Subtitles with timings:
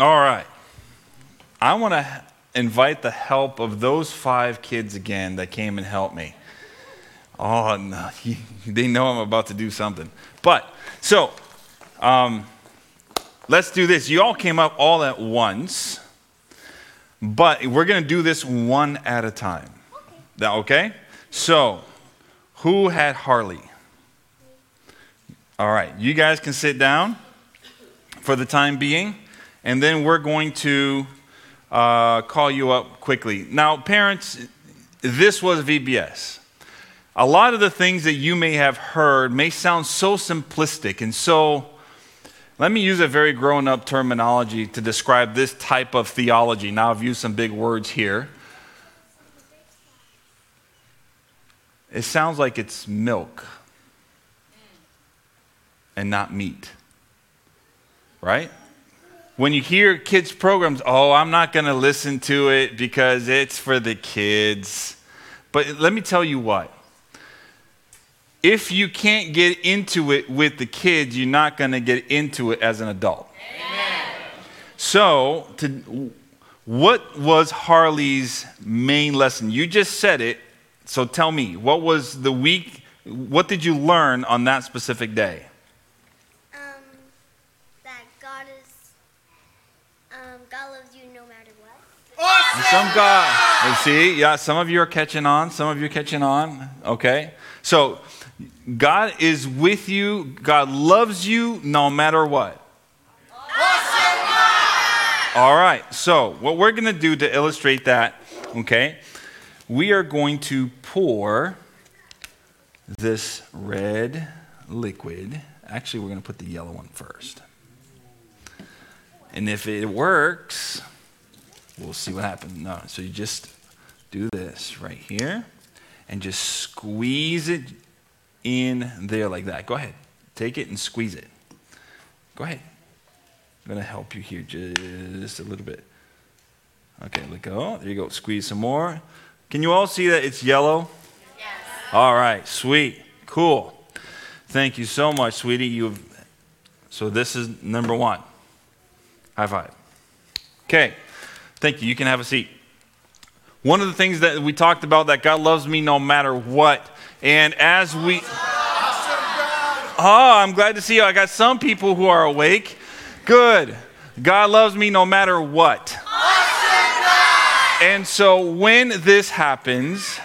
[0.00, 0.46] All right.
[1.60, 6.14] I want to invite the help of those five kids again that came and helped
[6.14, 6.34] me.
[7.38, 8.08] Oh, no.
[8.66, 10.10] they know I'm about to do something.
[10.40, 10.72] But,
[11.02, 11.32] so,
[12.00, 12.46] um,
[13.46, 14.08] let's do this.
[14.08, 16.00] You all came up all at once,
[17.20, 19.68] but we're going to do this one at a time.
[20.38, 20.94] That okay?
[21.30, 21.82] So,
[22.54, 23.60] who had Harley?
[25.58, 27.16] All right, you guys can sit down
[28.22, 29.14] for the time being,
[29.64, 31.06] and then we're going to
[31.70, 33.46] uh, call you up quickly.
[33.50, 34.46] Now, parents,
[35.00, 36.38] this was VBS.
[37.16, 41.14] A lot of the things that you may have heard may sound so simplistic and
[41.14, 41.66] so,
[42.58, 46.70] let me use a very grown up terminology to describe this type of theology.
[46.70, 48.28] Now, I've used some big words here.
[51.90, 53.46] It sounds like it's milk
[55.96, 56.70] and not meat.
[58.20, 58.50] Right?
[59.40, 63.58] When you hear kids' programs, oh, I'm not going to listen to it because it's
[63.58, 64.96] for the kids.
[65.50, 66.70] But let me tell you what.
[68.42, 72.52] If you can't get into it with the kids, you're not going to get into
[72.52, 73.28] it as an adult.
[73.56, 74.04] Amen.
[74.76, 76.12] So, to,
[76.66, 79.50] what was Harley's main lesson?
[79.50, 80.38] You just said it
[80.90, 85.46] so tell me, what was the week, what did you learn on that specific day?
[86.52, 86.82] Um,
[87.84, 88.90] that God is,
[90.10, 91.52] um, God loves you no matter
[92.70, 95.90] Some God, you see, yeah, some of you are catching on, some of you are
[95.90, 97.32] catching on, okay?
[97.62, 98.00] So,
[98.76, 102.60] God is with you, God loves you no matter what.
[103.32, 105.36] Awesome!
[105.36, 108.14] All right, so what we're going to do to illustrate that,
[108.56, 108.98] okay?
[109.70, 111.56] we are going to pour
[112.88, 114.26] this red
[114.68, 115.40] liquid.
[115.64, 117.40] Actually, we're going to put the yellow one first.
[119.32, 120.82] And if it works,
[121.80, 122.56] we'll see what happens.
[122.56, 123.48] No, so you just
[124.10, 125.44] do this right here
[126.08, 127.62] and just squeeze it
[128.44, 129.66] in there like that.
[129.66, 129.94] Go ahead.
[130.34, 131.26] Take it and squeeze it.
[132.36, 132.60] Go ahead.
[133.64, 135.84] I'm going to help you here just a little bit.
[137.04, 137.78] Okay, let go.
[137.78, 138.08] There you go.
[138.08, 139.00] Squeeze some more.
[139.50, 140.88] Can you all see that it's yellow?
[141.36, 141.48] Yes.
[141.92, 143.76] All right, sweet, cool.
[144.48, 145.66] Thank you so much, sweetie.
[145.66, 145.98] You've
[146.88, 148.20] so this is number one.
[149.36, 149.74] High five.
[150.64, 150.94] Okay,
[151.60, 151.88] thank you.
[151.88, 152.48] You can have a seat.
[153.62, 156.84] One of the things that we talked about that God loves me no matter what,
[157.22, 158.20] and as we.
[160.02, 161.02] Oh, I'm glad to see you.
[161.02, 162.78] I got some people who are awake.
[163.26, 163.76] Good.
[164.22, 165.94] God loves me no matter what.
[167.82, 170.18] And so when this happens,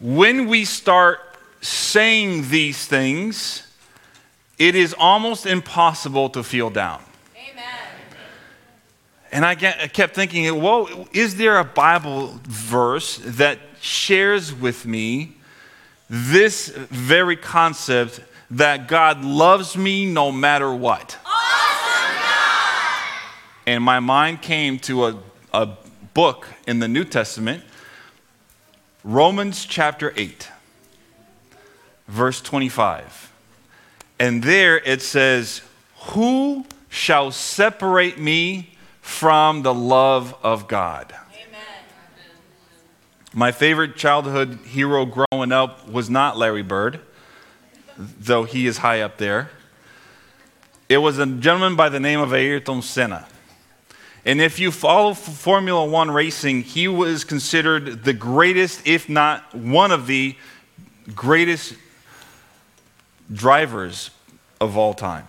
[0.00, 1.20] when we start
[1.60, 3.66] saying these things,
[4.58, 7.02] it is almost impossible to feel down.
[9.36, 15.36] And I, kept thinking, well, is there a Bible verse that shares with me
[16.08, 18.20] this very concept
[18.52, 21.18] that God loves me no matter what?
[21.26, 22.16] Awesome
[23.66, 25.18] and my mind came to a,
[25.52, 25.68] a
[26.14, 27.62] book in the New Testament,
[29.04, 30.48] Romans chapter 8,
[32.08, 33.30] verse 25.
[34.18, 35.60] And there it says,
[36.12, 38.70] Who shall separate me
[39.06, 41.14] from the love of God?
[41.32, 41.60] Amen.
[43.32, 46.98] My favorite childhood hero growing up was not Larry Bird,
[47.96, 49.50] though he is high up there.
[50.88, 53.26] It was a gentleman by the name of Ayrton Senna.
[54.24, 59.92] And if you follow Formula One racing, he was considered the greatest, if not one
[59.92, 60.36] of the
[61.14, 61.74] greatest
[63.32, 64.10] drivers
[64.60, 65.28] of all time.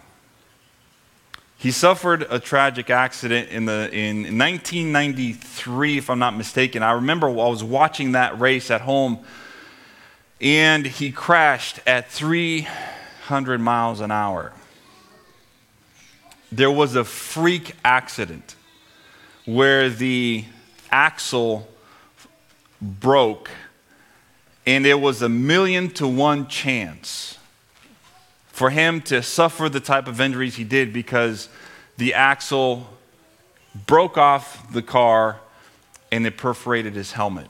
[1.60, 6.84] He suffered a tragic accident in, the, in 1993, if I'm not mistaken.
[6.84, 9.20] I remember I was watching that race at home,
[10.40, 14.54] and he crashed at 300 miles an hour.
[16.52, 18.56] There was a freak accident
[19.46, 20.46] where the
[20.92, 21.68] axle
[22.80, 23.50] broke,
[24.68, 27.37] and it was a million to one chance
[28.58, 31.48] for him to suffer the type of injuries he did because
[31.98, 32.88] the axle
[33.86, 35.40] broke off the car
[36.12, 37.46] and it perforated his helmet.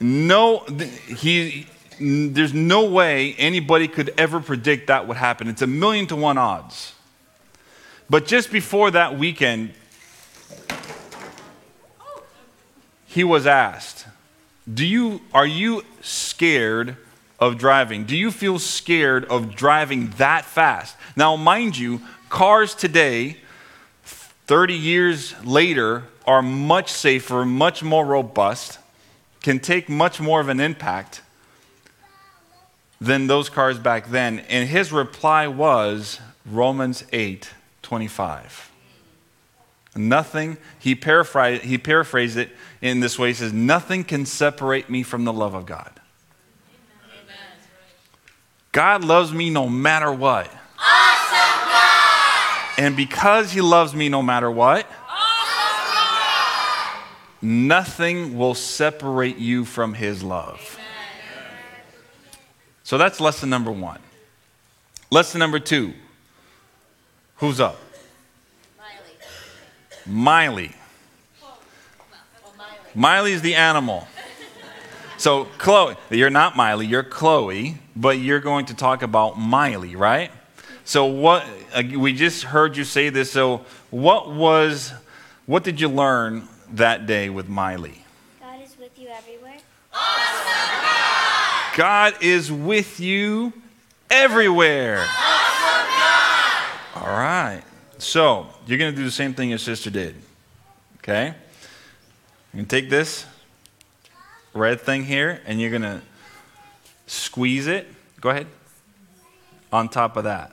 [0.00, 1.66] No, he,
[2.00, 5.46] there's no way anybody could ever predict that would happen.
[5.46, 6.94] It's a million to one odds.
[8.08, 9.74] But just before that weekend,
[13.04, 14.06] he was asked,
[14.72, 16.96] Do you, Are you scared
[17.42, 18.04] of driving?
[18.04, 20.96] Do you feel scared of driving that fast?
[21.16, 23.38] Now, mind you, cars today,
[24.04, 28.78] 30 years later are much safer, much more robust,
[29.40, 31.22] can take much more of an impact
[33.00, 34.38] than those cars back then.
[34.48, 37.50] And his reply was Romans 8
[37.82, 38.70] 25.
[39.96, 42.50] Nothing, he paraphrased, he paraphrased it
[42.80, 43.28] in this way.
[43.28, 45.98] He says, Nothing can separate me from the love of God.
[48.72, 50.50] God loves me no matter what.
[50.78, 52.78] Awesome God!
[52.78, 57.04] And because he loves me no matter what, Awesome God!
[57.42, 60.78] nothing will separate you from his love.
[62.82, 64.00] So that's lesson number one.
[65.10, 65.92] Lesson number two.
[67.36, 67.78] Who's up?
[70.06, 70.70] Miley.
[70.74, 70.74] Miley
[72.94, 74.08] Miley's the animal.
[75.18, 80.30] So, Chloe, you're not Miley, you're Chloe, but you're going to talk about Miley, right?
[80.84, 83.30] So, what uh, we just heard you say this.
[83.30, 84.92] So, what was,
[85.46, 88.04] what did you learn that day with Miley?
[88.40, 89.58] God is with you everywhere.
[89.92, 90.42] Awesome
[91.76, 93.52] God is with you
[94.10, 94.98] everywhere.
[94.98, 96.66] Awesome God.
[96.96, 97.62] All right.
[97.98, 100.16] So, you're going to do the same thing your sister did.
[100.98, 101.34] Okay?
[102.52, 103.24] You can take this
[104.52, 106.02] red thing here and you're going to
[107.06, 107.86] squeeze it.
[108.20, 108.46] Go ahead.
[109.72, 110.52] On top of that.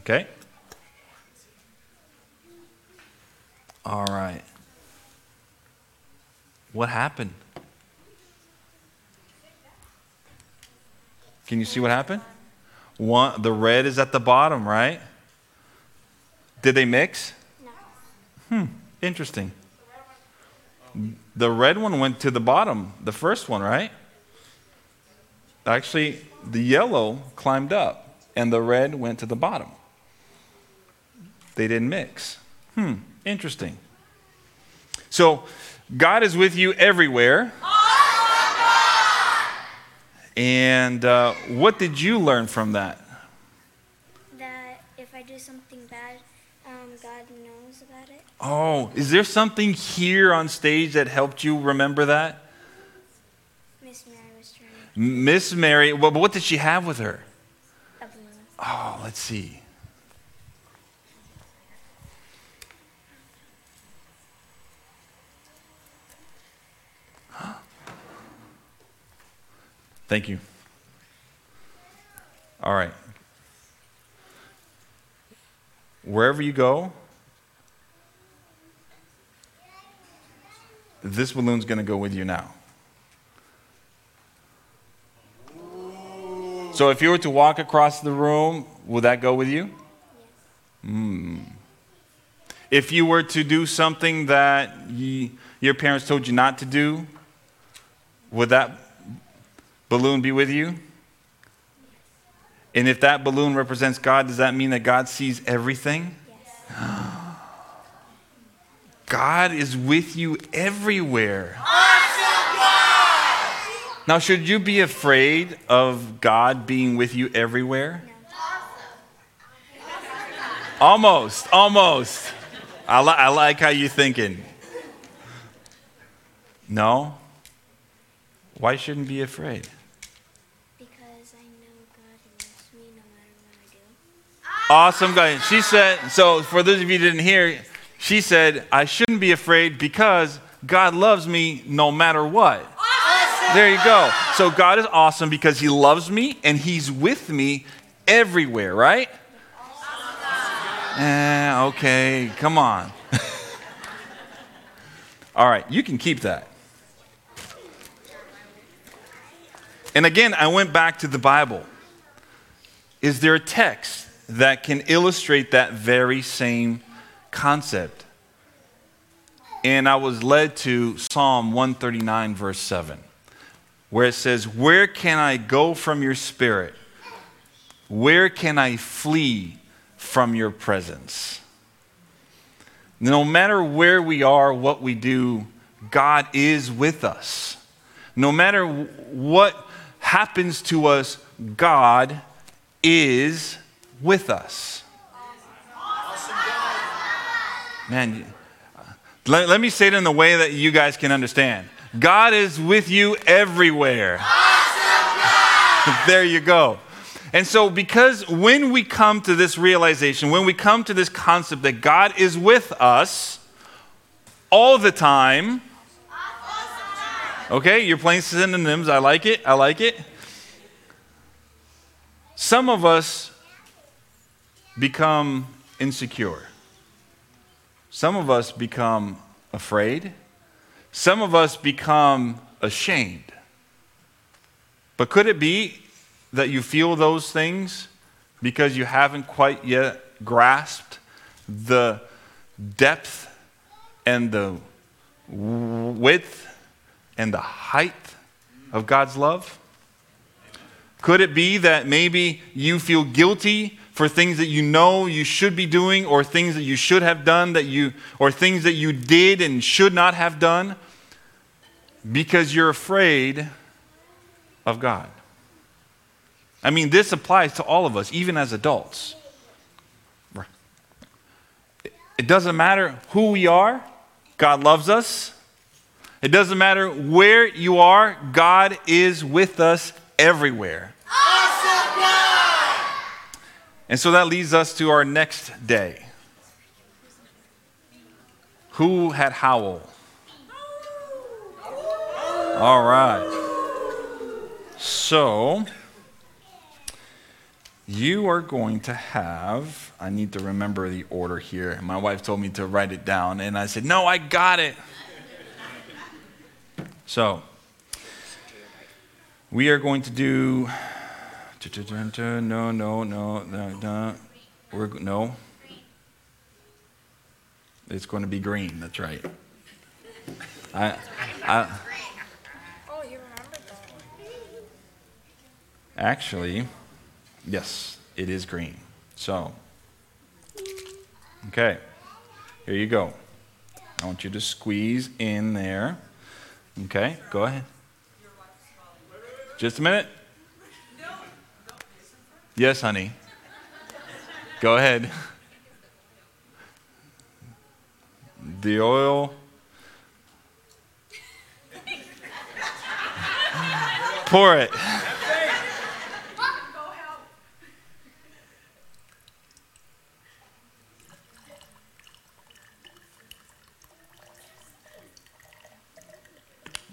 [0.00, 0.26] Okay?
[3.84, 4.42] All right.
[6.72, 7.34] What happened?
[11.46, 12.22] Can you see what happened?
[12.96, 15.00] One, the red is at the bottom, right?
[16.62, 17.32] Did they mix?
[17.62, 17.70] No.
[18.48, 18.64] Hmm,
[19.02, 19.52] interesting.
[21.34, 23.90] The red one went to the bottom, the first one, right?
[25.64, 29.68] Actually, the yellow climbed up, and the red went to the bottom.
[31.54, 32.38] They didn't mix.
[32.74, 32.94] Hmm,
[33.24, 33.78] interesting.
[35.10, 35.44] So,
[35.96, 37.52] God is with you everywhere.
[40.36, 42.98] And uh, what did you learn from that?
[44.38, 46.16] That if I do something bad,
[46.66, 48.22] um, God knows about it.
[48.44, 52.42] Oh, is there something here on stage that helped you remember that?
[53.80, 54.68] Miss Mary was trying
[55.24, 57.20] Miss Mary, well, but what did she have with her?
[58.00, 58.26] a balloon.
[58.58, 59.60] Oh, let's see.
[70.08, 70.40] Thank you.
[72.60, 72.90] All right.
[76.02, 76.92] Wherever you go,
[81.02, 82.54] this balloon's going to go with you now.
[86.74, 89.70] So if you were to walk across the room, would that go with you?
[90.82, 91.40] Hmm.
[92.70, 97.06] If you were to do something that ye, your parents told you not to do,
[98.30, 98.72] would that
[99.90, 100.76] balloon be with you?
[102.74, 106.16] And if that balloon represents God, does that mean that God sees everything?
[106.70, 107.18] Yes.
[109.12, 111.54] God is with you everywhere.
[111.58, 114.08] Awesome God!
[114.08, 118.02] Now, should you be afraid of God being with you everywhere?
[118.30, 118.72] Awesome.
[120.80, 122.32] Almost, almost.
[122.88, 124.42] I, li- I like how you're thinking.
[126.66, 127.18] No?
[128.58, 129.68] Why shouldn't be afraid?
[130.78, 133.78] Because I know God loves me no matter what I do.
[134.70, 135.36] Awesome guy.
[135.36, 137.58] She said, so for those of you who didn't hear,
[138.02, 142.60] she said, I shouldn't be afraid because God loves me no matter what.
[142.60, 143.54] Awesome!
[143.54, 144.10] There you go.
[144.34, 147.64] So God is awesome because He loves me and He's with me
[148.08, 149.08] everywhere, right?
[150.98, 152.90] Eh, okay, come on.
[155.36, 156.48] All right, you can keep that.
[159.94, 161.64] And again, I went back to the Bible.
[163.00, 166.80] Is there a text that can illustrate that very same
[167.32, 168.04] concept?
[169.64, 172.98] And I was led to Psalm 139, verse 7,
[173.90, 176.74] where it says, Where can I go from your spirit?
[177.88, 179.58] Where can I flee
[179.96, 181.40] from your presence?
[182.98, 185.46] No matter where we are, what we do,
[185.90, 187.56] God is with us.
[188.14, 189.56] No matter what
[189.98, 191.18] happens to us,
[191.56, 192.20] God
[192.82, 193.58] is
[194.00, 194.84] with us.
[197.92, 198.24] Man,
[199.26, 201.68] let, let me say it in the way that you guys can understand.
[201.98, 204.18] God is with you everywhere.
[204.18, 206.78] Awesome there you go.
[207.34, 211.60] And so, because when we come to this realization, when we come to this concept
[211.64, 213.38] that God is with us
[214.48, 215.60] all the time,
[217.50, 218.88] okay, you're playing synonyms.
[218.88, 219.46] I like it.
[219.46, 220.00] I like it.
[222.36, 223.30] Some of us
[224.78, 225.46] become
[225.78, 226.48] insecure.
[227.94, 229.18] Some of us become
[229.52, 230.14] afraid.
[230.92, 233.30] Some of us become ashamed.
[234.96, 235.82] But could it be
[236.32, 237.88] that you feel those things
[238.40, 241.00] because you haven't quite yet grasped
[241.46, 242.00] the
[242.78, 243.28] depth
[244.06, 244.56] and the
[245.28, 246.46] width
[247.18, 248.14] and the height
[248.72, 249.58] of God's love?
[251.02, 255.54] Could it be that maybe you feel guilty for things that you know you should
[255.54, 258.92] be doing or things that you should have done that you or things that you
[258.92, 260.76] did and should not have done
[262.10, 263.48] because you're afraid
[264.66, 265.08] of God?
[266.64, 269.14] I mean, this applies to all of us, even as adults.
[272.18, 273.82] It doesn't matter who we are,
[274.38, 275.34] God loves us.
[276.20, 280.94] It doesn't matter where you are, God is with us everywhere.
[283.92, 286.02] And so that leads us to our next day.
[288.70, 289.82] Who had Howl?
[292.54, 293.28] All right.
[294.78, 295.66] So,
[297.86, 301.78] you are going to have, I need to remember the order here.
[301.82, 304.74] My wife told me to write it down, and I said, No, I got it.
[307.04, 307.42] So,
[309.50, 310.70] we are going to do.
[311.64, 313.04] No, no,
[313.44, 314.14] no, no.
[314.72, 315.36] We're, no.
[317.88, 318.80] It's going to be green.
[318.80, 319.24] That's right.
[320.74, 320.96] I,
[321.44, 321.78] I,
[322.90, 323.78] Oh, you remembered that.
[325.96, 326.66] actually,
[327.46, 328.78] yes, it is green.
[329.14, 329.54] So,
[331.48, 331.78] okay,
[332.66, 333.12] here you go.
[334.02, 335.98] I want you to squeeze in there.
[336.86, 337.64] Okay, go ahead.
[339.58, 340.08] Just a minute.
[342.54, 343.12] Yes, honey.
[344.60, 345.10] Go ahead.
[348.60, 349.34] The oil.
[354.26, 354.70] Pour it.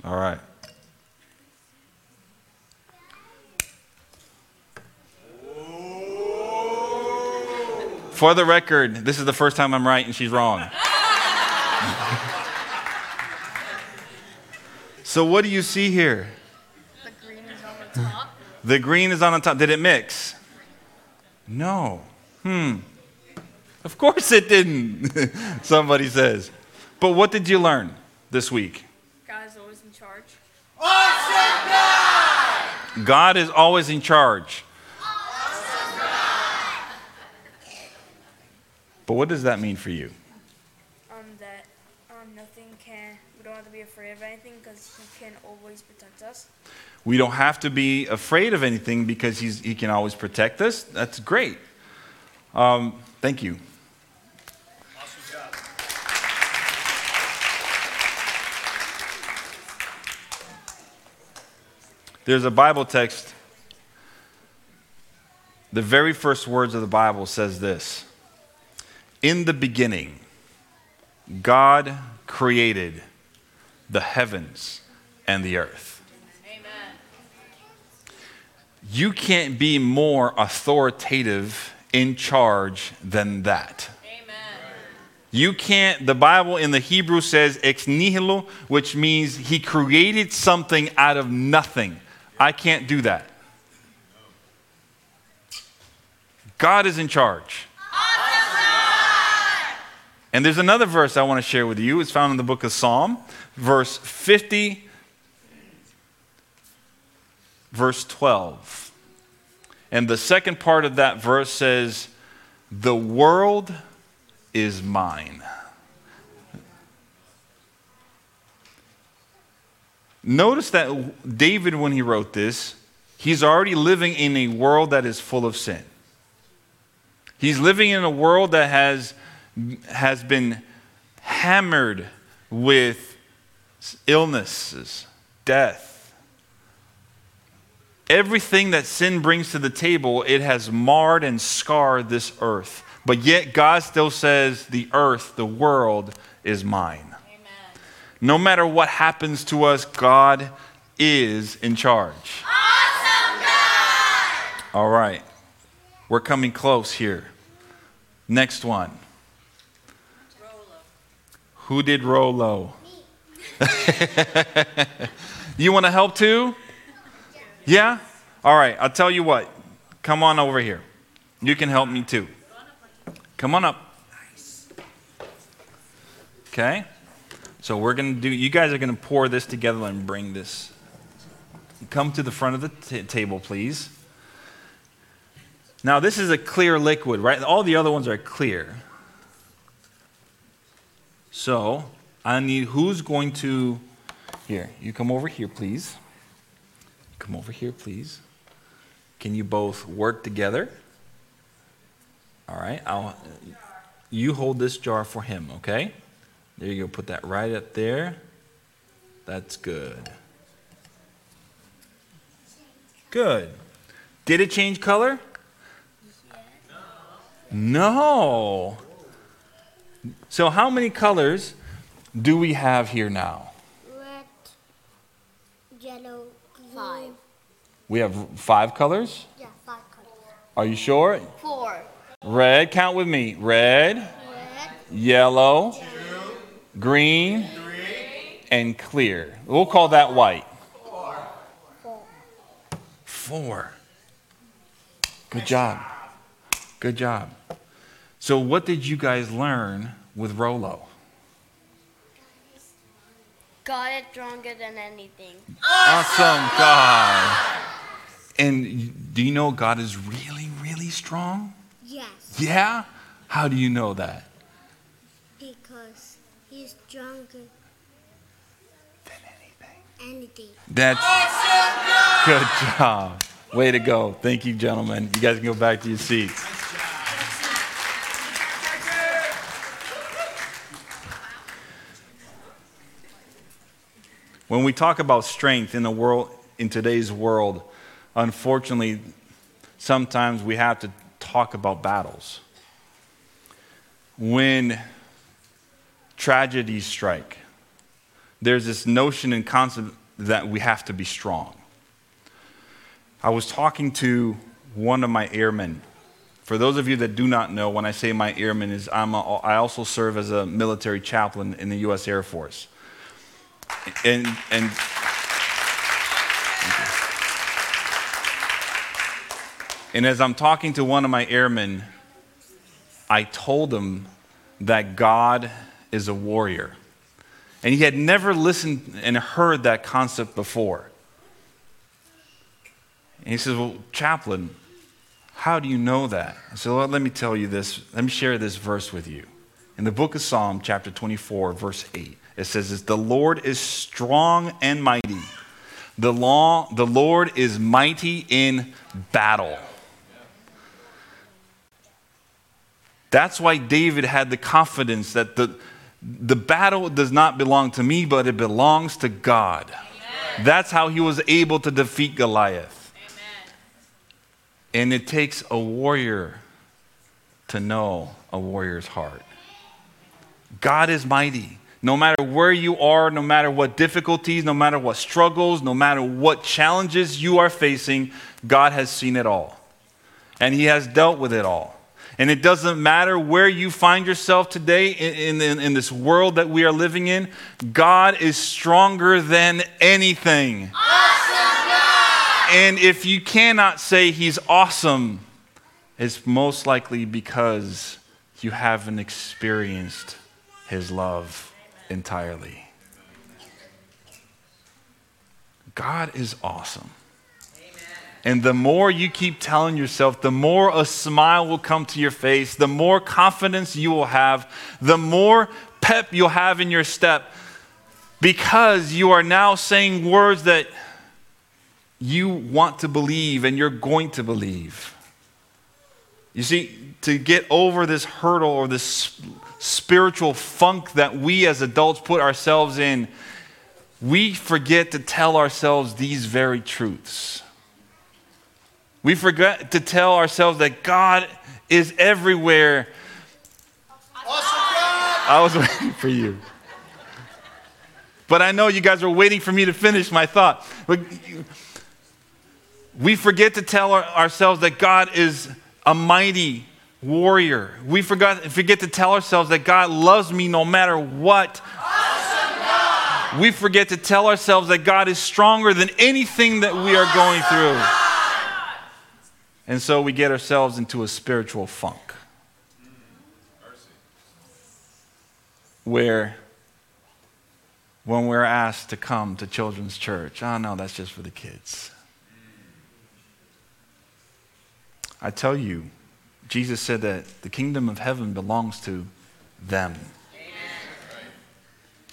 [0.04, 0.40] All right.
[8.20, 10.70] For the record, this is the first time I'm right and she's wrong.
[15.04, 16.28] so, what do you see here?
[17.06, 18.36] The green is on the top.
[18.62, 19.58] The green is on the top.
[19.58, 20.36] Did it mix?
[21.48, 22.02] No.
[22.44, 22.80] Hmm.
[23.86, 25.14] Of course it didn't,
[25.64, 26.52] somebody says.
[27.00, 27.96] But what did you learn
[28.32, 28.84] this week?
[29.26, 30.26] God's always in charge.
[30.78, 33.06] Awesome God!
[33.06, 34.66] God is always in charge.
[39.10, 40.12] But what does that mean for you?
[41.10, 41.66] Um, that
[42.12, 43.18] um, nothing can.
[43.40, 46.48] We don't have to be afraid of anything because He can always protect us.
[47.06, 50.84] We don't have to be afraid of anything because he's, he can always protect us.
[50.84, 51.58] That's great.
[52.54, 53.58] Um, thank you.
[62.26, 63.34] There's a Bible text.
[65.74, 68.06] The very first words of the Bible says this.
[69.22, 70.20] In the beginning,
[71.42, 71.94] God
[72.26, 73.04] created
[73.90, 74.82] the heavens
[75.28, 76.02] and the earth.
[78.92, 83.90] You can't be more authoritative in charge than that.
[85.32, 90.90] You can't, the Bible in the Hebrew says ex nihilo, which means he created something
[90.98, 92.00] out of nothing.
[92.40, 93.30] I can't do that.
[96.58, 97.68] God is in charge.
[100.32, 102.00] And there's another verse I want to share with you.
[102.00, 103.18] It's found in the book of Psalm,
[103.56, 104.88] verse 50,
[107.72, 108.92] verse 12.
[109.92, 112.10] And the second part of that verse says,
[112.72, 113.74] The world
[114.54, 115.42] is mine.
[120.24, 122.76] Notice that David, when he wrote this,
[123.18, 125.84] he's already living in a world that is full of sin.
[127.40, 129.14] He's living in a world that has,
[129.88, 130.62] has been
[131.22, 132.08] hammered
[132.50, 133.18] with
[134.08, 135.06] illnesses,
[135.46, 136.14] death.
[138.10, 142.84] everything that sin brings to the table, it has marred and scarred this earth.
[143.06, 147.16] But yet, God still says, the earth, the world, is mine.
[147.28, 147.80] Amen.
[148.20, 150.50] No matter what happens to us, God
[150.98, 152.44] is in charge.
[152.46, 154.64] Awesome God!
[154.74, 155.22] All right.
[156.10, 157.26] We're coming close here.
[158.28, 158.98] Next one.
[161.70, 162.74] Who did Rolo?
[165.56, 166.56] you want to help too?
[167.64, 168.00] Yeah?
[168.44, 169.48] All right, I'll tell you what.
[170.02, 170.82] Come on over here.
[171.44, 172.28] You can help me too.
[173.38, 173.94] Come on up.
[176.48, 176.86] Okay?
[177.62, 180.34] So we're going to do, you guys are going to pour this together and bring
[180.34, 180.74] this.
[181.92, 183.90] Come to the front of the t- table, please.
[185.84, 187.44] Now, this is a clear liquid, right?
[187.44, 188.78] All the other ones are clear.
[191.32, 191.86] So,
[192.26, 193.80] I need who's going to.
[194.48, 195.96] Here, you come over here, please.
[197.20, 198.20] Come over here, please.
[199.20, 200.70] Can you both work together?
[202.48, 202.82] All right.
[202.86, 203.16] I'll,
[204.10, 205.94] you hold this jar for him, okay?
[206.58, 206.88] There you go.
[206.88, 208.16] Put that right up there.
[209.26, 210.10] That's good.
[213.12, 213.50] Good.
[214.26, 215.20] Did it change color?
[217.52, 218.78] No.
[220.30, 221.54] So, how many colors
[222.20, 223.52] do we have here now?
[223.98, 224.26] Red,
[225.80, 226.26] yellow,
[226.74, 227.12] five.
[227.88, 229.26] We have five colors?
[229.40, 230.12] Yeah, five colors.
[230.56, 231.20] Are you sure?
[231.42, 231.82] Four.
[232.24, 233.36] Red, count with me.
[233.40, 234.08] Red, Red,
[234.92, 235.74] yellow,
[236.80, 237.48] green,
[238.52, 239.38] and clear.
[239.46, 240.46] We'll call that white.
[240.84, 241.16] four.
[243.06, 243.74] Four.
[245.30, 245.80] Good job.
[246.80, 247.30] Good job.
[248.20, 250.82] So, what did you guys learn with Rolo?
[253.64, 255.36] God is stronger than anything.
[255.64, 257.58] Awesome, God.
[258.38, 261.54] And do you know God is really, really strong?
[261.86, 262.08] Yes,
[262.38, 262.84] Yeah?
[263.28, 264.24] How do you know that?
[265.40, 266.18] because
[266.50, 267.46] he's stronger
[269.06, 269.82] Than anything.
[270.02, 270.50] anything.
[270.68, 271.00] That's
[272.26, 273.22] good job.
[273.54, 274.14] Way to go.
[274.22, 275.10] Thank you, gentlemen.
[275.16, 276.44] You guys can go back to your seats.
[284.50, 287.62] When we talk about strength in the world in today's world,
[288.16, 289.00] unfortunately,
[289.78, 292.40] sometimes we have to talk about battles.
[294.18, 294.80] When
[296.18, 297.38] tragedies strike,
[298.42, 301.56] there's this notion and concept that we have to be strong.
[303.22, 304.36] I was talking to
[304.74, 305.84] one of my airmen.
[306.42, 309.14] For those of you that do not know, when I say my airman is I'm
[309.14, 312.08] a, I also serve as a military chaplain in the U.S.
[312.08, 312.68] Air Force.
[314.04, 314.72] And, and
[319.94, 321.84] and as I'm talking to one of my airmen,
[323.10, 324.06] I told him
[324.62, 325.50] that God
[325.92, 326.76] is a warrior.
[327.64, 330.90] And he had never listened and heard that concept before.
[333.20, 334.56] And he says, Well, chaplain,
[335.34, 336.38] how do you know that?
[336.52, 337.82] I said, Well, let me tell you this.
[337.94, 339.26] Let me share this verse with you.
[339.78, 343.60] In the book of Psalm, chapter 24, verse 8, it says, this, The Lord is
[343.60, 345.20] strong and mighty.
[345.98, 348.74] The, law, the Lord is mighty in
[349.12, 349.58] battle.
[353.12, 355.60] That's why David had the confidence that the,
[356.02, 359.70] the battle does not belong to me, but it belongs to God.
[359.70, 360.46] Amen.
[360.46, 362.94] That's how he was able to defeat Goliath.
[362.96, 363.54] Amen.
[364.74, 366.40] And it takes a warrior
[367.50, 369.24] to know a warrior's heart.
[370.62, 371.59] God is mighty.
[371.82, 376.02] No matter where you are, no matter what difficulties, no matter what struggles, no matter
[376.02, 378.12] what challenges you are facing,
[378.46, 379.58] God has seen it all.
[380.42, 381.78] And He has dealt with it all.
[382.18, 386.50] And it doesn't matter where you find yourself today in, in, in, this world that
[386.50, 387.30] we are living in,
[387.72, 390.70] God is stronger than anything.
[390.76, 392.50] Awesome God!
[392.52, 395.22] and if you cannot say He's awesome,
[395.98, 397.98] it's most likely because
[398.42, 400.18] you haven't experienced
[400.68, 401.50] His love
[401.90, 402.66] entirely.
[405.76, 406.90] God is awesome.
[408.26, 412.12] And the more you keep telling yourself, the more a smile will come to your
[412.12, 415.48] face, the more confidence you will have, the more
[415.80, 417.32] pep you'll have in your step,
[418.20, 420.68] because you are now saying words that
[421.98, 424.94] you want to believe and you're going to believe.
[426.34, 429.20] You see, to get over this hurdle or this
[429.60, 433.08] spiritual funk that we as adults put ourselves in,
[434.02, 437.44] we forget to tell ourselves these very truths.
[439.04, 441.28] We forget to tell ourselves that God
[441.70, 442.88] is everywhere.
[444.16, 444.60] Awesome.
[445.28, 446.38] I was waiting for you.
[448.28, 450.66] But I know you guys were waiting for me to finish my thought.
[450.88, 451.00] But
[452.98, 455.50] we forget to tell ourselves that God is
[455.86, 456.66] a mighty
[457.02, 457.72] warrior.
[457.86, 461.62] We forgot, forget to tell ourselves that God loves me no matter what.
[461.78, 467.14] Awesome We forget to tell ourselves that God is stronger than anything that we are
[467.14, 467.82] going through.
[469.68, 472.16] And so we get ourselves into a spiritual funk
[475.84, 476.36] where
[478.04, 481.92] when we're asked to come to children's church, oh no, that's just for the kids.
[485.22, 485.92] I tell you,
[486.50, 489.06] Jesus said that the kingdom of heaven belongs to
[489.62, 489.94] them.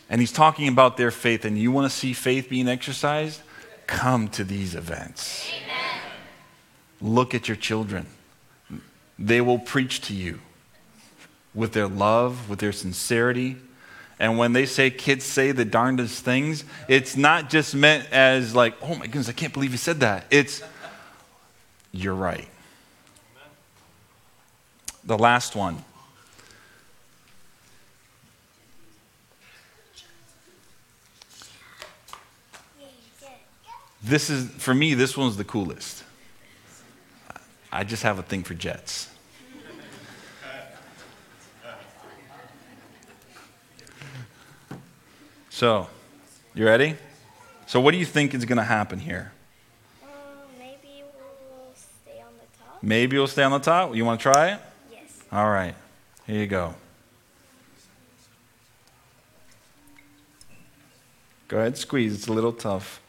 [0.08, 3.40] And he's talking about their faith, and you want to see faith being exercised?
[3.86, 5.50] Come to these events.
[7.00, 8.06] Look at your children.
[9.18, 10.40] They will preach to you
[11.54, 13.56] with their love, with their sincerity.
[14.20, 18.74] And when they say kids say the darndest things, it's not just meant as like,
[18.82, 20.26] oh my goodness, I can't believe you said that.
[20.30, 20.62] It's,
[21.92, 22.48] you're right.
[25.06, 25.84] The last one.
[34.02, 36.04] This is, for me, this one's the coolest.
[37.72, 39.08] I just have a thing for jets.
[45.50, 45.88] So,
[46.54, 46.96] you ready?
[47.66, 49.32] So, what do you think is going to happen here?
[50.02, 50.08] Um,
[50.58, 52.82] maybe we'll stay on the top.
[52.82, 53.94] Maybe we'll stay on the top.
[53.94, 54.60] You want to try it?
[55.32, 55.74] All right.
[56.26, 56.74] Here you go.
[61.48, 62.14] Go ahead, squeeze.
[62.14, 63.00] It's a little tough.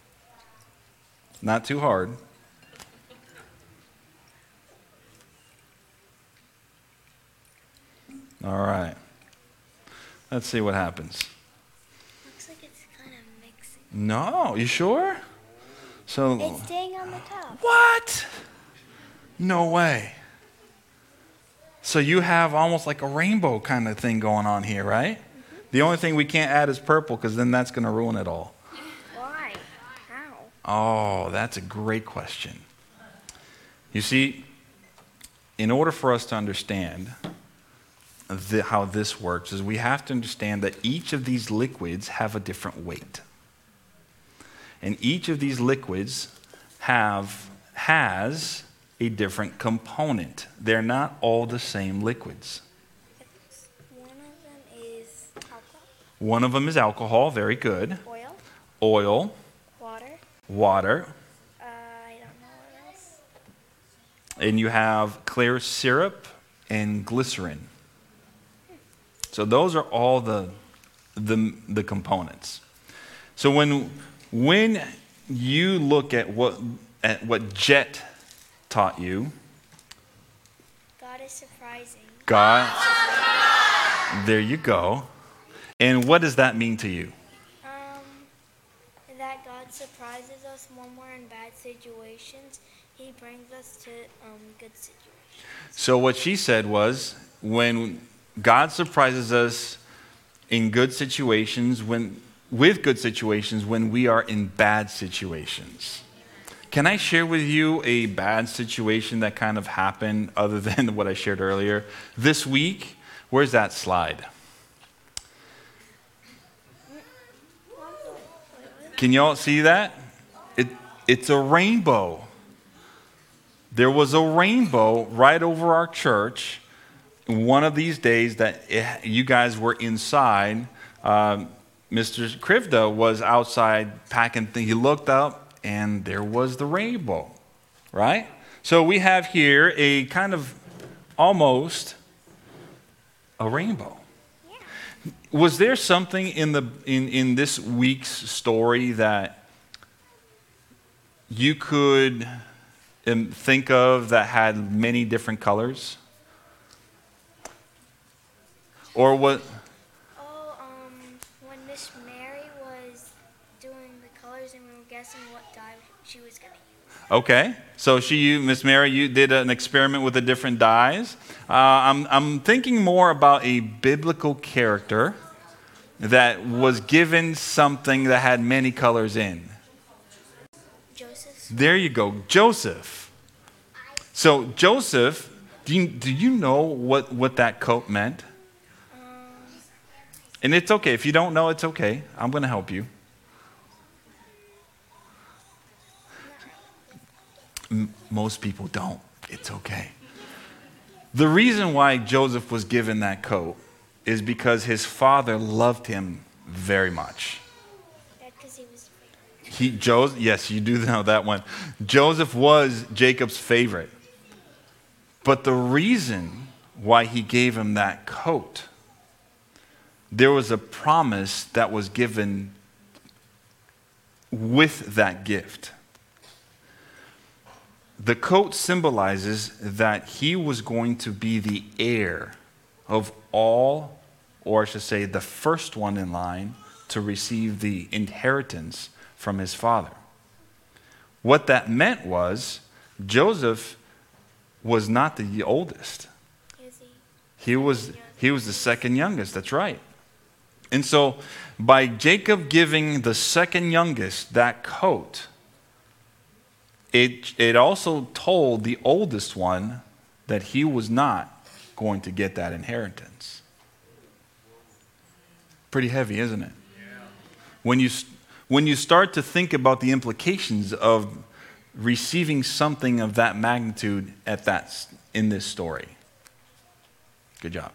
[1.41, 2.12] Not too hard.
[8.43, 8.95] All right.
[10.32, 11.23] Let's see what happens.
[12.25, 13.82] Looks like it's kind of mixing.
[13.91, 15.17] No, you sure?
[16.06, 17.58] So It's staying on the top.
[17.62, 18.25] What?
[19.39, 20.13] No way.
[21.88, 25.19] So you have almost like a rainbow kind of thing going on here, right?
[25.19, 25.56] Mm-hmm.
[25.71, 28.28] The only thing we can't add is purple because then that's going to ruin it
[28.28, 28.54] all.
[29.15, 29.54] Why?
[30.10, 30.36] How?
[30.65, 32.60] Oh, that's a great question.
[33.93, 34.43] You see,
[35.58, 37.13] in order for us to understand
[38.28, 42.36] the, how this works, is we have to understand that each of these liquids have
[42.36, 43.21] a different weight,
[44.82, 46.38] and each of these liquids
[46.80, 48.63] have has
[48.99, 50.47] a different component.
[50.60, 52.62] They're not all the same liquids.
[53.95, 55.81] One of them is alcohol,
[56.19, 57.97] One of them is alcohol, very good.
[58.07, 58.36] oil,
[58.81, 59.33] Oil,
[59.79, 60.05] water.
[60.47, 61.05] water,
[61.62, 62.47] Uh, I don't know
[62.81, 63.19] what else.
[64.39, 66.27] and you have clear syrup
[66.69, 67.67] and glycerin.
[69.31, 70.49] So those are all the,
[71.15, 72.62] the, the components.
[73.36, 73.91] So when,
[74.31, 74.81] when
[75.29, 76.60] you look at what,
[77.03, 78.01] at what Jet
[78.69, 79.32] taught you,
[80.99, 82.01] God is surprising.
[82.25, 82.67] God,
[84.25, 85.03] there you go.
[85.80, 87.12] And what does that mean to you?
[87.63, 88.01] Um,
[89.17, 92.60] that God surprises us when we're in bad situations.
[92.95, 93.91] He brings us to
[94.25, 94.97] um, good situations.
[95.71, 98.01] So what she said was when
[98.41, 99.77] God surprises us
[100.49, 106.03] in good situations, when with good situations when we are in bad situations.
[106.71, 111.08] Can I share with you a bad situation that kind of happened other than what
[111.08, 111.86] I shared earlier?
[112.17, 112.97] This week,
[113.30, 114.25] where's that slide?
[118.95, 119.93] Can y'all see that?
[120.56, 120.67] It,
[121.08, 122.23] it's a rainbow.
[123.71, 126.62] There was a rainbow right over our church
[127.27, 130.67] one of these days that it, you guys were inside.
[131.03, 131.49] Um,
[131.91, 132.36] Mr.
[132.38, 134.67] Krivda was outside packing things.
[134.67, 137.30] He looked up and there was the rainbow,
[137.91, 138.25] right?
[138.63, 140.53] So we have here a kind of
[141.17, 141.95] almost
[143.38, 143.97] a rainbow.
[145.30, 149.43] Was there something in, the, in, in this week's story that
[151.30, 152.25] you could
[153.06, 155.97] um, think of that had many different colors?
[158.95, 159.41] Or what?
[160.17, 163.10] Oh, um, when Miss Mary was
[163.60, 166.97] doing the colors and we were guessing what dye she was going to use.
[167.10, 167.56] Okay.
[167.78, 171.15] So she, you, Miss Mary, you did an experiment with the different dyes.
[171.48, 175.13] Uh, I'm, I'm thinking more about a biblical character
[176.00, 179.48] that was given something that had many colors in.
[180.96, 181.50] Joseph.
[181.52, 183.12] There you go, Joseph.
[184.12, 185.32] So, Joseph,
[185.65, 188.24] do you, do you know what, what that coat meant?
[190.41, 190.93] And it's okay.
[190.93, 192.04] If you don't know, it's okay.
[192.17, 192.88] I'm going to help you.
[197.71, 198.99] M- most people don't.
[199.30, 199.91] It's okay.
[201.13, 203.56] The reason why Joseph was given that coat
[204.06, 207.39] is because his father loved him very much.
[208.21, 208.89] Yeah, because he was
[209.43, 209.53] afraid.
[209.53, 211.43] He, Joseph, yes, you do know that one.
[211.86, 213.89] Joseph was Jacob's favorite.
[215.23, 216.47] But the reason
[216.82, 218.63] why he gave him that coat,
[220.10, 222.53] there was a promise that was given
[224.32, 225.71] with that gift.
[227.99, 232.33] The coat symbolizes that he was going to be the heir
[232.88, 233.99] of all,
[234.43, 236.55] or I should say, the first one in line
[236.89, 239.91] to receive the inheritance from his father.
[241.21, 242.62] What that meant was
[243.05, 243.77] Joseph
[244.63, 246.07] was not the oldest.
[246.57, 246.69] He?
[247.38, 249.79] He was, he was the second youngest, that's right.
[250.71, 251.17] And so,
[251.60, 255.27] by Jacob giving the second youngest that coat,
[256.93, 259.82] it, it also told the oldest one
[260.28, 261.45] that he was not
[261.76, 263.41] going to get that inheritance.
[265.71, 266.52] Pretty heavy, isn't it?
[267.63, 267.89] When you,
[268.47, 271.17] when you start to think about the implications of
[271.76, 275.88] receiving something of that magnitude at that, in this story.
[277.41, 277.71] Good job.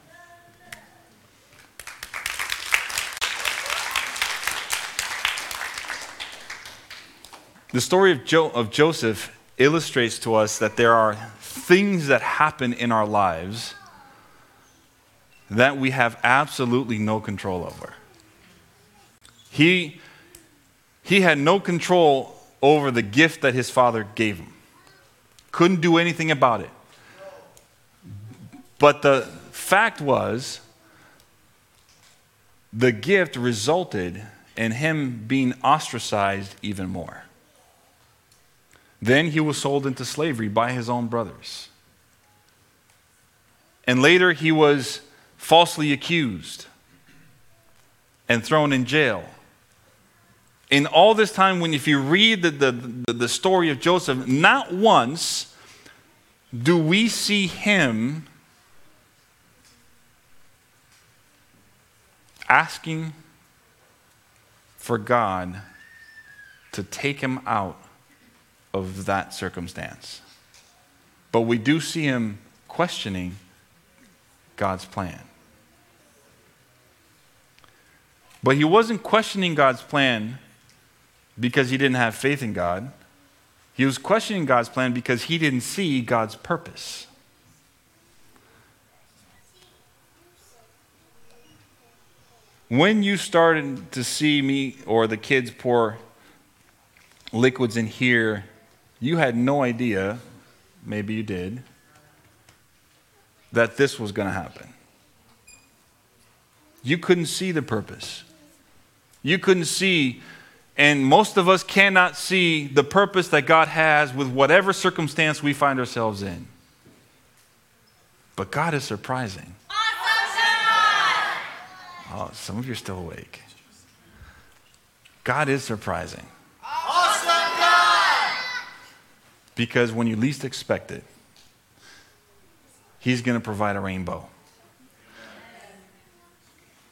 [7.73, 12.75] The story of, jo- of Joseph illustrates to us that there are things that happen
[12.75, 13.75] in our lives
[15.51, 17.95] that we have absolutely no control over.
[19.51, 20.01] He,
[21.03, 24.53] he had no control over the gift that his father gave him,
[25.51, 26.71] couldn't do anything about it.
[28.79, 30.61] But the fact was,
[32.73, 34.23] the gift resulted
[34.57, 37.25] in him being ostracized even more.
[39.03, 41.69] Then he was sold into slavery by his own brothers.
[43.85, 45.01] And later he was
[45.37, 46.67] falsely accused
[48.29, 49.25] and thrown in jail.
[50.71, 54.73] In all this time, when if you read the, the, the, story of Joseph, not
[54.73, 55.53] once
[56.57, 58.27] do we see him
[62.49, 63.13] asking
[64.77, 65.61] for God
[66.71, 67.83] to take him out
[68.75, 70.21] of that circumstance.
[71.31, 73.37] But we do see him questioning
[74.57, 75.21] God's plan.
[78.43, 80.39] But he wasn't questioning God's plan
[81.39, 82.93] because he didn't have faith in God.
[83.75, 87.07] He was questioning God's plan because he didn't see God's purpose.
[92.69, 95.99] When you started to see me or the kids pour
[97.33, 98.45] liquids in here,
[99.03, 100.19] you had no idea,
[100.87, 101.63] maybe you did,
[103.53, 104.73] that this was going to happen.
[106.83, 108.25] You couldn't see the purpose.
[109.23, 110.23] You couldn't see,
[110.77, 115.53] and most of us cannot see the purpose that God has with whatever circumstance we
[115.53, 116.47] find ourselves in.
[118.37, 119.55] But God is surprising.
[122.15, 123.41] Oh, some of you are still awake.
[125.25, 126.27] God is surprising.
[126.63, 128.35] Awesome God!
[129.55, 131.05] Because when you least expect it,
[132.99, 134.29] He's going to provide a rainbow.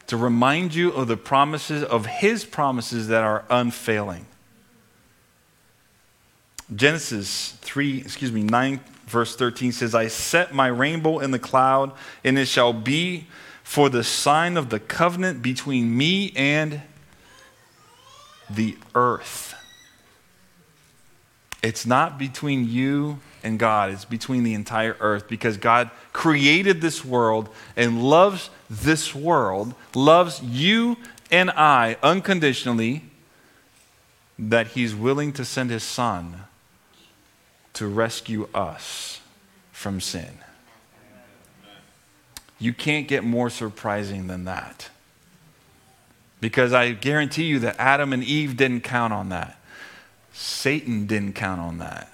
[0.09, 4.27] To remind you of the promises, of His promises that are unfailing.
[6.75, 11.93] Genesis 3, excuse me, 9, verse 13 says, I set my rainbow in the cloud,
[12.25, 13.27] and it shall be
[13.63, 16.83] for the sign of the covenant between me and
[18.49, 19.55] the earth.
[21.63, 27.05] It's not between you and God, it's between the entire earth because God created this
[27.05, 30.97] world and loves this world, loves you
[31.31, 33.05] and I unconditionally,
[34.39, 36.45] that He's willing to send His Son
[37.75, 39.21] to rescue us
[39.73, 40.39] from sin.
[42.59, 44.91] You can't get more surprising than that.
[46.41, 49.60] Because I guarantee you that Adam and Eve didn't count on that.
[50.33, 52.11] Satan didn't count on that.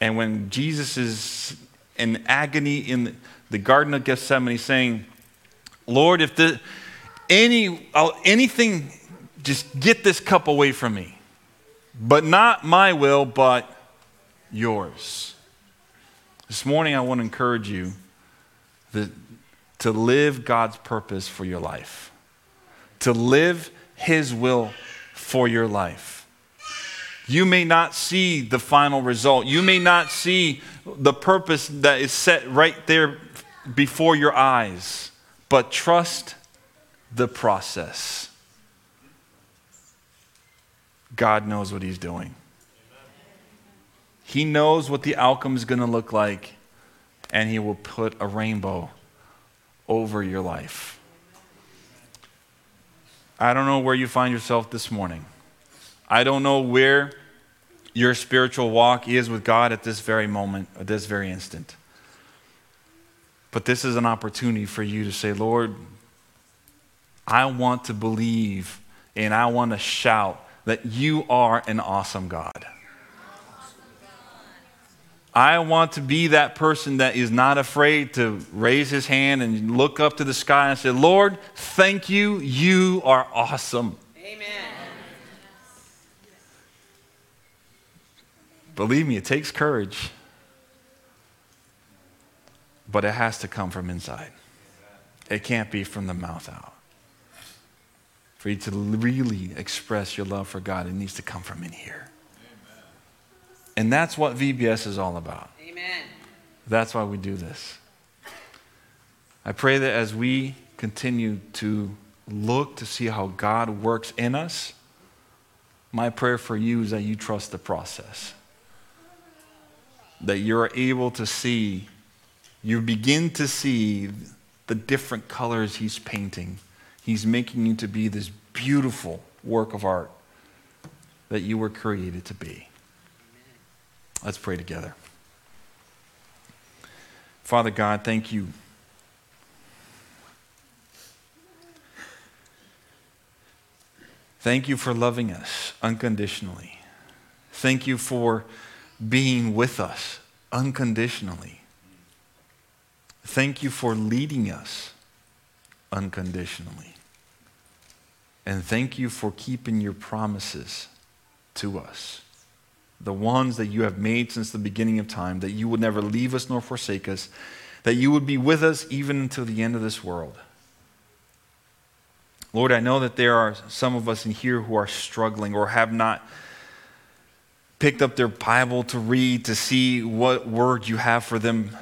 [0.00, 1.56] And when Jesus is
[1.96, 3.16] in agony in
[3.50, 5.04] the Garden of Gethsemane saying,
[5.86, 6.60] Lord, if the,
[7.28, 7.88] any,
[8.24, 8.90] anything,
[9.42, 11.18] just get this cup away from me.
[12.00, 13.70] But not my will, but
[14.50, 15.34] yours.
[16.48, 17.92] This morning, I want to encourage you
[18.92, 19.10] that,
[19.78, 22.10] to live God's purpose for your life,
[23.00, 24.72] to live His will
[25.14, 26.21] for your life.
[27.32, 29.46] You may not see the final result.
[29.46, 33.16] You may not see the purpose that is set right there
[33.74, 35.10] before your eyes,
[35.48, 36.34] but trust
[37.10, 38.28] the process.
[41.16, 42.34] God knows what He's doing.
[44.24, 46.52] He knows what the outcome is going to look like,
[47.30, 48.90] and He will put a rainbow
[49.88, 51.00] over your life.
[53.40, 55.24] I don't know where you find yourself this morning.
[56.10, 57.12] I don't know where
[57.94, 61.76] your spiritual walk is with God at this very moment, at this very instant.
[63.50, 65.74] But this is an opportunity for you to say, Lord,
[67.26, 68.80] I want to believe
[69.14, 72.66] and I want to shout that you are an awesome God.
[75.34, 79.76] I want to be that person that is not afraid to raise his hand and
[79.78, 82.38] look up to the sky and say, Lord, thank you.
[82.40, 83.96] You are awesome.
[84.18, 84.71] Amen.
[88.82, 90.10] Believe me, it takes courage,
[92.90, 94.32] but it has to come from inside.
[95.30, 96.72] It can't be from the mouth out.
[98.38, 101.70] For you to really express your love for God, it needs to come from in
[101.70, 102.08] here.
[103.76, 105.52] And that's what VBS is all about.
[105.64, 106.02] Amen.
[106.66, 107.78] That's why we do this.
[109.44, 114.72] I pray that as we continue to look to see how God works in us,
[115.92, 118.34] my prayer for you is that you trust the process.
[120.22, 121.88] That you're able to see,
[122.62, 124.10] you begin to see
[124.66, 126.58] the different colors He's painting.
[127.04, 130.10] He's making you to be this beautiful work of art
[131.28, 132.68] that you were created to be.
[134.24, 134.94] Let's pray together.
[137.42, 138.48] Father God, thank you.
[144.40, 146.78] Thank you for loving us unconditionally.
[147.52, 148.44] Thank you for
[149.08, 151.60] being with us unconditionally.
[153.24, 154.92] Thank you for leading us
[155.90, 156.94] unconditionally.
[158.44, 160.88] And thank you for keeping your promises
[161.54, 162.22] to us
[163.02, 166.00] the ones that you have made since the beginning of time, that you would never
[166.00, 167.28] leave us nor forsake us,
[167.82, 170.38] that you would be with us even until the end of this world.
[172.52, 175.68] Lord, I know that there are some of us in here who are struggling or
[175.68, 176.26] have not
[177.82, 181.76] picked up their Bible to read to see what word you have for them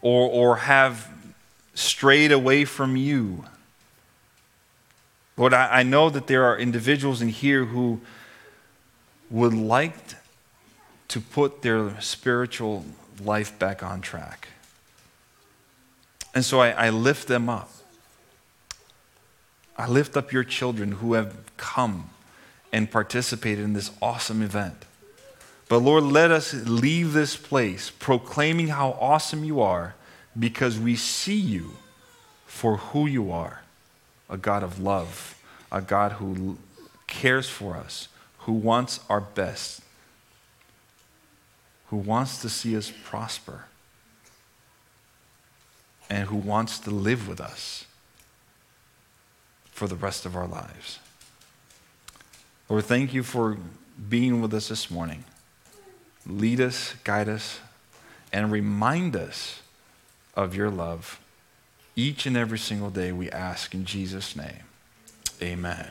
[0.00, 1.10] or, or have
[1.74, 3.44] strayed away from you.
[5.36, 8.00] Lord, I, I know that there are individuals in here who
[9.28, 9.94] would like
[11.08, 12.86] to put their spiritual
[13.22, 14.48] life back on track.
[16.34, 17.70] And so I, I, lift them up.
[19.76, 22.08] I lift up your children who have come
[22.72, 24.86] and participated in this awesome event.
[25.68, 29.94] But Lord, let us leave this place proclaiming how awesome you are
[30.38, 31.76] because we see you
[32.46, 33.62] for who you are
[34.28, 36.56] a God of love, a God who
[37.06, 39.82] cares for us, who wants our best,
[41.88, 43.66] who wants to see us prosper,
[46.08, 47.84] and who wants to live with us
[49.66, 50.98] for the rest of our lives.
[52.68, 53.58] Lord, thank you for
[54.08, 55.24] being with us this morning.
[56.26, 57.60] Lead us, guide us,
[58.32, 59.60] and remind us
[60.34, 61.20] of your love
[61.96, 64.64] each and every single day we ask in Jesus' name.
[65.40, 65.90] Amen.